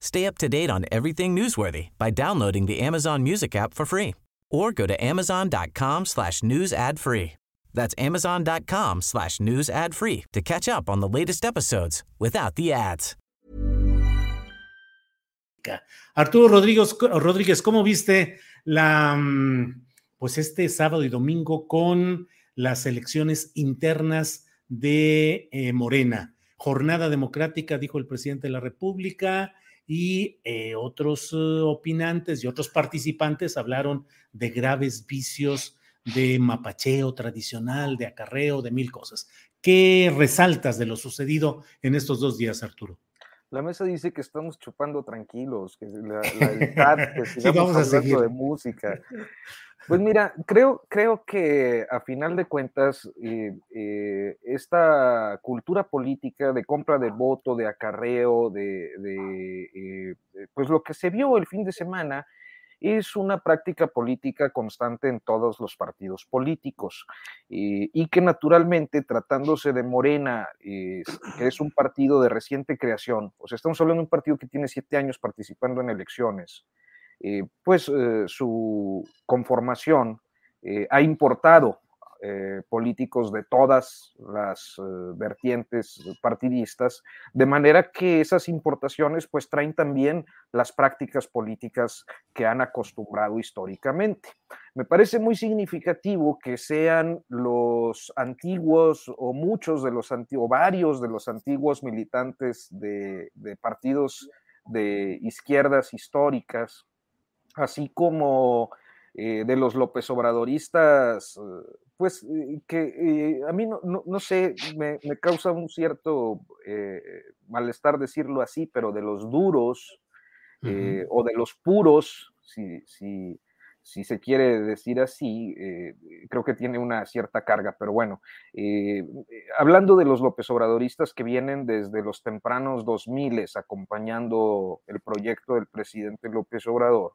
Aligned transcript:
Stay 0.00 0.26
up 0.26 0.38
to 0.38 0.48
date 0.48 0.70
on 0.70 0.84
everything 0.90 1.36
newsworthy 1.36 1.88
by 1.98 2.10
downloading 2.10 2.66
the 2.66 2.80
Amazon 2.80 3.22
Music 3.22 3.54
app 3.54 3.74
for 3.74 3.84
free 3.86 4.14
or 4.50 4.72
go 4.72 4.86
to 4.86 4.96
amazon.com 5.02 6.06
slash 6.06 6.42
news 6.42 6.72
ad 6.72 6.98
free. 6.98 7.32
That's 7.72 7.94
amazon.com 7.98 9.02
slash 9.02 9.40
news 9.40 9.70
ad 9.70 9.94
free 9.94 10.24
to 10.32 10.40
catch 10.40 10.68
up 10.68 10.88
on 10.88 11.00
the 11.00 11.08
latest 11.08 11.44
episodes 11.44 12.02
without 12.18 12.56
the 12.56 12.72
ads. 12.72 13.16
Arturo 16.16 16.48
Rodríguez, 16.48 16.96
Rodríguez, 16.98 17.62
¿cómo 17.62 17.82
viste 17.82 18.40
la, 18.64 19.14
mm, 19.14 19.86
pues 20.18 20.38
este 20.38 20.68
sábado 20.68 21.04
y 21.04 21.08
domingo 21.08 21.68
con 21.68 22.28
las 22.54 22.86
elecciones 22.86 23.52
internas 23.54 24.46
de 24.68 25.48
eh, 25.52 25.72
Morena? 25.72 26.34
Jornada 26.56 27.08
democrática, 27.08 27.78
dijo 27.78 27.98
el 27.98 28.06
presidente 28.06 28.48
de 28.48 28.52
la 28.52 28.60
República, 28.60 29.54
y 29.92 30.38
eh, 30.44 30.76
otros 30.76 31.32
eh, 31.32 31.36
opinantes 31.36 32.44
y 32.44 32.46
otros 32.46 32.68
participantes 32.68 33.56
hablaron 33.56 34.06
de 34.32 34.50
graves 34.50 35.04
vicios 35.04 35.76
de 36.14 36.38
mapacheo 36.38 37.12
tradicional, 37.12 37.96
de 37.96 38.06
acarreo, 38.06 38.62
de 38.62 38.70
mil 38.70 38.92
cosas. 38.92 39.26
¿Qué 39.60 40.14
resaltas 40.16 40.78
de 40.78 40.86
lo 40.86 40.94
sucedido 40.94 41.64
en 41.82 41.96
estos 41.96 42.20
dos 42.20 42.38
días, 42.38 42.62
Arturo? 42.62 43.00
La 43.50 43.62
mesa 43.62 43.84
dice 43.84 44.12
que 44.12 44.20
estamos 44.20 44.58
chupando 44.58 45.02
tranquilos, 45.02 45.76
que 45.76 45.86
la, 45.86 46.20
la 46.76 47.12
que 47.14 47.26
sigamos 47.26 47.76
hablando 47.76 48.20
de 48.20 48.28
música. 48.28 49.00
Pues 49.88 50.00
mira, 50.00 50.34
creo, 50.46 50.84
creo 50.88 51.24
que 51.24 51.86
a 51.90 52.00
final 52.00 52.36
de 52.36 52.44
cuentas, 52.44 53.10
eh, 53.20 53.56
eh, 53.74 54.38
esta 54.44 55.40
cultura 55.42 55.84
política 55.84 56.52
de 56.52 56.64
compra 56.64 56.98
de 56.98 57.10
voto, 57.10 57.56
de 57.56 57.66
acarreo, 57.66 58.50
de, 58.50 58.92
eh, 59.74 60.14
pues 60.54 60.68
lo 60.68 60.82
que 60.82 60.94
se 60.94 61.10
vio 61.10 61.36
el 61.38 61.46
fin 61.46 61.64
de 61.64 61.72
semana, 61.72 62.26
es 62.80 63.16
una 63.16 63.38
práctica 63.38 63.86
política 63.86 64.50
constante 64.50 65.08
en 65.08 65.20
todos 65.20 65.60
los 65.60 65.76
partidos 65.76 66.26
políticos 66.26 67.06
y 67.48 68.08
que 68.08 68.20
naturalmente 68.20 69.02
tratándose 69.02 69.72
de 69.72 69.82
Morena, 69.82 70.48
que 70.60 71.02
es 71.38 71.60
un 71.60 71.70
partido 71.70 72.22
de 72.22 72.28
reciente 72.28 72.78
creación, 72.78 73.32
o 73.38 73.46
sea, 73.46 73.56
estamos 73.56 73.80
hablando 73.80 74.00
de 74.00 74.04
un 74.04 74.10
partido 74.10 74.38
que 74.38 74.46
tiene 74.46 74.68
siete 74.68 74.96
años 74.96 75.18
participando 75.18 75.80
en 75.80 75.90
elecciones, 75.90 76.64
eh, 77.20 77.42
pues 77.62 77.88
eh, 77.88 78.24
su 78.26 79.06
conformación 79.26 80.20
eh, 80.62 80.86
ha 80.90 81.02
importado 81.02 81.80
políticos 82.68 83.32
de 83.32 83.44
todas 83.44 84.14
las 84.18 84.76
vertientes 85.16 86.02
partidistas, 86.20 87.02
de 87.32 87.46
manera 87.46 87.90
que 87.90 88.20
esas 88.20 88.48
importaciones 88.48 89.26
pues 89.26 89.48
traen 89.48 89.72
también 89.72 90.26
las 90.52 90.72
prácticas 90.72 91.26
políticas 91.26 92.04
que 92.34 92.44
han 92.44 92.60
acostumbrado 92.60 93.38
históricamente. 93.38 94.28
Me 94.74 94.84
parece 94.84 95.18
muy 95.18 95.34
significativo 95.34 96.38
que 96.38 96.56
sean 96.58 97.24
los 97.28 98.12
antiguos 98.16 99.10
o 99.16 99.32
muchos 99.32 99.82
de 99.82 99.90
los 99.90 100.12
antiguos, 100.12 100.48
varios 100.48 101.00
de 101.00 101.08
los 101.08 101.26
antiguos 101.28 101.82
militantes 101.82 102.68
de 102.70 103.30
partidos 103.60 104.28
de 104.66 105.18
izquierdas 105.22 105.92
históricas, 105.94 106.86
así 107.54 107.90
como 107.92 108.70
eh, 109.14 109.44
de 109.46 109.56
los 109.56 109.74
López 109.74 110.08
Obradoristas, 110.10 111.36
eh, 111.36 111.40
pues 112.00 112.22
eh, 112.24 112.62
que 112.66 113.42
a 113.46 113.52
mí 113.52 113.66
no, 113.66 114.20
sé, 114.20 114.54
me, 114.74 114.98
causa 115.20 115.52
un 115.52 115.68
cierto 115.68 116.40
malestar 117.46 117.98
decirlo 117.98 118.40
así, 118.40 118.66
pero 118.66 118.90
de 118.90 119.02
los 119.02 119.30
duros 119.30 120.00
o 120.62 121.22
de 121.22 121.34
los 121.34 121.52
puros, 121.62 122.32
si, 122.40 122.80
si, 122.86 123.38
se 124.04 124.18
quiere 124.18 124.62
decir 124.62 124.98
así, 124.98 125.54
creo 126.30 126.42
que 126.42 126.54
tiene 126.54 126.78
una 126.78 127.04
cierta 127.04 127.44
carga, 127.44 127.76
pero 127.78 127.92
bueno, 127.92 128.22
hablando 129.58 129.94
de 129.94 130.06
los 130.06 130.22
López 130.22 130.48
Obradoristas 130.48 131.12
que 131.12 131.22
vienen 131.22 131.66
desde 131.66 132.02
los 132.02 132.22
tempranos 132.22 132.86
2000 132.86 133.44
acompañando 133.56 134.80
el 134.86 135.00
proyecto 135.00 135.56
del 135.56 135.66
presidente 135.66 136.30
López 136.30 136.66
Obrador, 136.66 137.12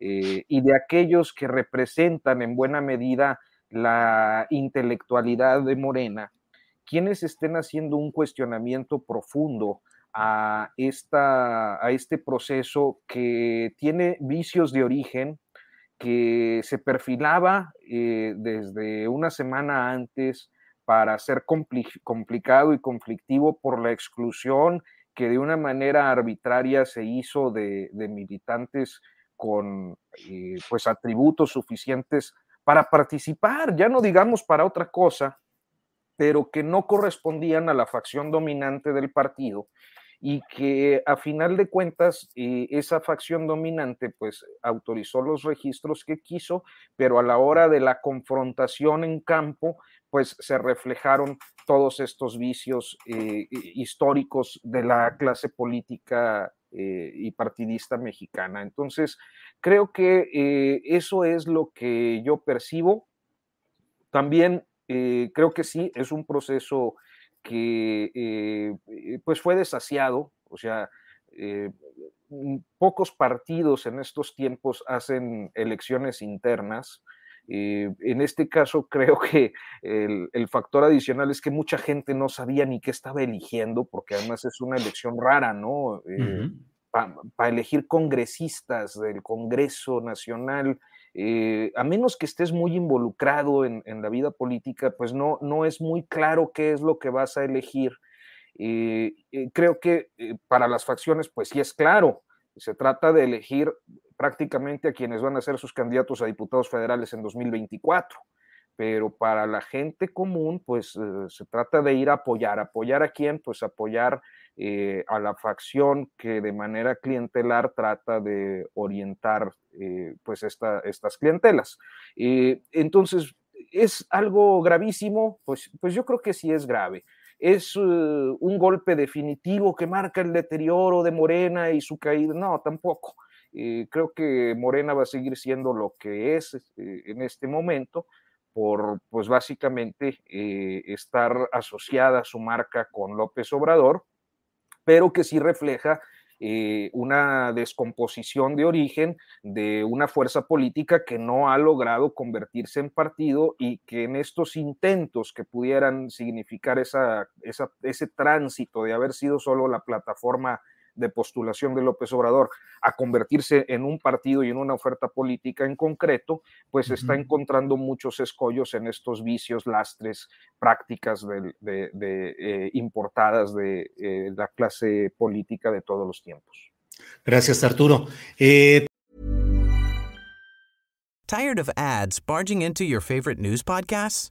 eh, 0.00 0.44
y 0.48 0.60
de 0.60 0.76
aquellos 0.76 1.32
que 1.32 1.48
representan 1.48 2.42
en 2.42 2.56
buena 2.56 2.80
medida 2.80 3.40
la 3.70 4.46
intelectualidad 4.50 5.62
de 5.62 5.76
Morena, 5.76 6.32
quienes 6.84 7.22
estén 7.22 7.56
haciendo 7.56 7.96
un 7.96 8.12
cuestionamiento 8.12 9.00
profundo 9.00 9.82
a, 10.12 10.72
esta, 10.76 11.84
a 11.84 11.90
este 11.90 12.18
proceso 12.18 13.00
que 13.06 13.74
tiene 13.76 14.16
vicios 14.20 14.72
de 14.72 14.84
origen, 14.84 15.38
que 15.98 16.60
se 16.62 16.78
perfilaba 16.78 17.72
eh, 17.90 18.34
desde 18.36 19.08
una 19.08 19.30
semana 19.30 19.90
antes 19.90 20.50
para 20.84 21.18
ser 21.18 21.44
complicado 21.44 22.72
y 22.72 22.78
conflictivo 22.78 23.58
por 23.60 23.82
la 23.82 23.92
exclusión 23.92 24.82
que 25.14 25.28
de 25.28 25.38
una 25.38 25.56
manera 25.56 26.10
arbitraria 26.10 26.84
se 26.86 27.04
hizo 27.04 27.50
de, 27.50 27.90
de 27.92 28.08
militantes 28.08 29.00
con 29.36 29.96
eh, 30.28 30.56
pues 30.68 30.86
atributos 30.86 31.50
suficientes 31.50 32.34
para 32.68 32.84
participar, 32.90 33.74
ya 33.74 33.88
no 33.88 34.02
digamos 34.02 34.42
para 34.42 34.66
otra 34.66 34.90
cosa, 34.90 35.40
pero 36.16 36.50
que 36.50 36.62
no 36.62 36.86
correspondían 36.86 37.70
a 37.70 37.72
la 37.72 37.86
facción 37.86 38.30
dominante 38.30 38.92
del 38.92 39.10
partido 39.10 39.68
y 40.20 40.42
que 40.54 41.02
a 41.06 41.16
final 41.16 41.56
de 41.56 41.70
cuentas 41.70 42.30
eh, 42.36 42.66
esa 42.68 43.00
facción 43.00 43.46
dominante 43.46 44.10
pues 44.10 44.44
autorizó 44.60 45.22
los 45.22 45.44
registros 45.44 46.04
que 46.04 46.18
quiso, 46.18 46.62
pero 46.94 47.18
a 47.18 47.22
la 47.22 47.38
hora 47.38 47.70
de 47.70 47.80
la 47.80 48.02
confrontación 48.02 49.02
en 49.02 49.20
campo 49.20 49.78
pues 50.10 50.36
se 50.38 50.58
reflejaron 50.58 51.38
todos 51.66 52.00
estos 52.00 52.36
vicios 52.36 52.98
eh, 53.06 53.48
históricos 53.50 54.60
de 54.62 54.82
la 54.82 55.16
clase 55.16 55.48
política 55.48 56.52
eh, 56.70 57.12
y 57.14 57.30
partidista 57.30 57.96
mexicana. 57.96 58.60
Entonces, 58.60 59.16
creo 59.60 59.90
que 59.90 60.28
eh, 60.34 60.82
eso 60.84 61.24
es 61.24 61.46
lo 61.46 61.72
que 61.74 62.22
yo 62.22 62.44
percibo. 62.44 63.08
También 64.10 64.64
eh, 64.86 65.30
creo 65.34 65.52
que 65.52 65.64
sí, 65.64 65.90
es 65.94 66.12
un 66.12 66.26
proceso 66.26 66.96
que 67.42 68.76
pues 69.24 69.40
fue 69.40 69.56
desasiado, 69.56 70.32
o 70.50 70.58
sea, 70.58 70.90
pocos 72.76 73.12
partidos 73.12 73.86
en 73.86 74.00
estos 74.00 74.34
tiempos 74.34 74.84
hacen 74.86 75.50
elecciones 75.54 76.20
internas. 76.20 77.02
Eh, 77.48 77.90
en 78.00 78.20
este 78.20 78.48
caso, 78.48 78.86
creo 78.88 79.18
que 79.18 79.52
el, 79.82 80.48
factor 80.48 80.84
adicional 80.84 81.30
es 81.30 81.40
que 81.40 81.50
mucha 81.50 81.78
gente 81.78 82.14
no 82.14 82.28
sabía 82.28 82.66
ni 82.66 82.80
qué 82.80 82.90
estaba 82.90 83.22
eligiendo, 83.22 83.84
porque 83.84 84.14
además 84.14 84.44
es 84.44 84.60
una 84.60 84.76
elección 84.76 85.16
rara, 85.20 85.54
¿no? 85.54 86.02
Eh, 86.06 86.50
para 86.90 87.50
elegir 87.50 87.86
congresistas 87.86 88.98
del 88.98 89.22
Congreso 89.22 90.00
Nacional, 90.00 90.78
eh, 91.14 91.70
a 91.76 91.84
menos 91.84 92.16
que 92.16 92.26
estés 92.26 92.52
muy 92.52 92.74
involucrado 92.76 93.64
en, 93.64 93.82
la 94.02 94.08
vida 94.08 94.30
política, 94.30 94.92
pues 94.96 95.12
no, 95.12 95.38
no 95.40 95.64
es 95.64 95.80
muy 95.80 96.04
claro 96.04 96.50
qué 96.52 96.72
es 96.72 96.80
lo 96.80 96.98
que 96.98 97.10
vas 97.10 97.36
a 97.36 97.44
elegir. 97.44 97.92
Eh, 98.58 99.14
creo 99.52 99.78
que 99.80 100.08
para 100.48 100.66
las 100.66 100.84
facciones, 100.84 101.28
pues 101.28 101.50
sí 101.50 101.60
es 101.60 101.72
claro, 101.72 102.22
se 102.58 102.74
trata 102.74 103.12
de 103.12 103.24
elegir 103.24 103.72
prácticamente 104.16 104.88
a 104.88 104.92
quienes 104.92 105.22
van 105.22 105.36
a 105.36 105.40
ser 105.40 105.58
sus 105.58 105.72
candidatos 105.72 106.22
a 106.22 106.26
diputados 106.26 106.68
federales 106.68 107.12
en 107.12 107.22
2024 107.22 108.18
pero 108.78 109.10
para 109.10 109.44
la 109.48 109.60
gente 109.60 110.06
común, 110.06 110.62
pues 110.64 110.94
eh, 110.94 111.24
se 111.26 111.44
trata 111.46 111.82
de 111.82 111.94
ir 111.94 112.10
a 112.10 112.12
apoyar. 112.12 112.60
¿Apoyar 112.60 113.02
a 113.02 113.08
quién? 113.08 113.40
Pues 113.40 113.64
apoyar 113.64 114.22
eh, 114.56 115.04
a 115.08 115.18
la 115.18 115.34
facción 115.34 116.12
que 116.16 116.40
de 116.40 116.52
manera 116.52 116.94
clientelar 116.94 117.72
trata 117.74 118.20
de 118.20 118.68
orientar 118.74 119.52
eh, 119.80 120.14
pues 120.22 120.44
estas 120.44 121.18
clientelas. 121.18 121.76
entonces, 122.14 123.34
¿es 123.72 124.06
algo 124.10 124.62
gravísimo? 124.62 125.40
Pues, 125.44 125.72
pues 125.80 125.92
yo 125.92 126.04
creo 126.04 126.20
que 126.20 126.32
sí 126.32 126.52
es 126.52 126.64
grave. 126.64 127.04
¿Es 127.38 127.76
un 127.76 128.58
golpe 128.58 128.96
definitivo 128.96 129.76
que 129.76 129.86
marca 129.86 130.20
el 130.20 130.32
deterioro 130.32 131.02
de 131.02 131.12
Morena 131.12 131.70
y 131.70 131.80
su 131.80 131.98
caída? 131.98 132.34
No, 132.34 132.60
tampoco. 132.60 133.14
creo 133.52 134.12
que 134.14 134.54
Morena 134.56 134.92
va 134.94 135.04
a 135.04 135.06
seguir 135.06 135.36
siendo 135.36 135.72
lo 135.72 135.94
que 135.98 136.36
es 136.36 136.60
en 136.76 137.22
este 137.22 137.46
momento 137.46 138.06
por, 138.58 139.00
pues 139.08 139.28
básicamente, 139.28 140.18
eh, 140.26 140.82
estar 140.86 141.48
asociada 141.52 142.24
su 142.24 142.40
marca 142.40 142.88
con 142.90 143.16
López 143.16 143.52
Obrador, 143.52 144.04
pero 144.84 145.12
que 145.12 145.22
sí 145.22 145.38
refleja 145.38 146.00
eh, 146.40 146.90
una 146.92 147.52
descomposición 147.52 148.54
de 148.56 148.64
origen 148.64 149.16
de 149.42 149.84
una 149.84 150.08
fuerza 150.08 150.46
política 150.46 151.04
que 151.04 151.18
no 151.18 151.50
ha 151.50 151.58
logrado 151.58 152.14
convertirse 152.14 152.80
en 152.80 152.90
partido 152.90 153.56
y 153.58 153.78
que 153.78 154.04
en 154.04 154.16
estos 154.16 154.56
intentos 154.56 155.32
que 155.32 155.44
pudieran 155.44 156.10
significar 156.10 156.78
esa, 156.78 157.28
ese 157.82 158.06
tránsito 158.06 158.84
de 158.84 158.92
haber 158.92 159.12
sido 159.12 159.38
solo 159.38 159.68
la 159.68 159.80
plataforma 159.80 160.60
de 160.98 161.08
postulación 161.08 161.74
de 161.74 161.82
López 161.82 162.12
Obrador 162.12 162.50
a 162.82 162.92
convertirse 162.92 163.64
en 163.68 163.84
un 163.84 163.98
partido 163.98 164.42
y 164.42 164.50
en 164.50 164.56
una 164.56 164.74
oferta 164.74 165.08
política 165.08 165.64
en 165.64 165.76
concreto, 165.76 166.42
pues 166.70 166.90
está 166.90 167.14
encontrando 167.14 167.76
muchos 167.76 168.20
escollos 168.20 168.74
en 168.74 168.86
estos 168.86 169.22
vicios, 169.22 169.66
lastres, 169.66 170.28
prácticas 170.58 171.26
de, 171.26 171.54
eh, 171.60 172.70
importadas 172.74 173.54
de 173.54 173.90
eh, 173.96 174.30
la 174.34 174.48
clase 174.48 175.12
política 175.16 175.70
de 175.70 175.82
todos 175.82 176.06
los 176.06 176.22
tiempos. 176.22 176.70
Gracias, 177.24 177.62
Arturo. 177.62 178.06
Eh, 178.38 178.86
¿Tired 181.26 181.58
of 181.58 181.68
ads 181.76 182.20
barging 182.20 182.62
into 182.62 182.84
your 182.84 183.02
favorite 183.02 183.38
news 183.38 183.62
podcasts? 183.62 184.30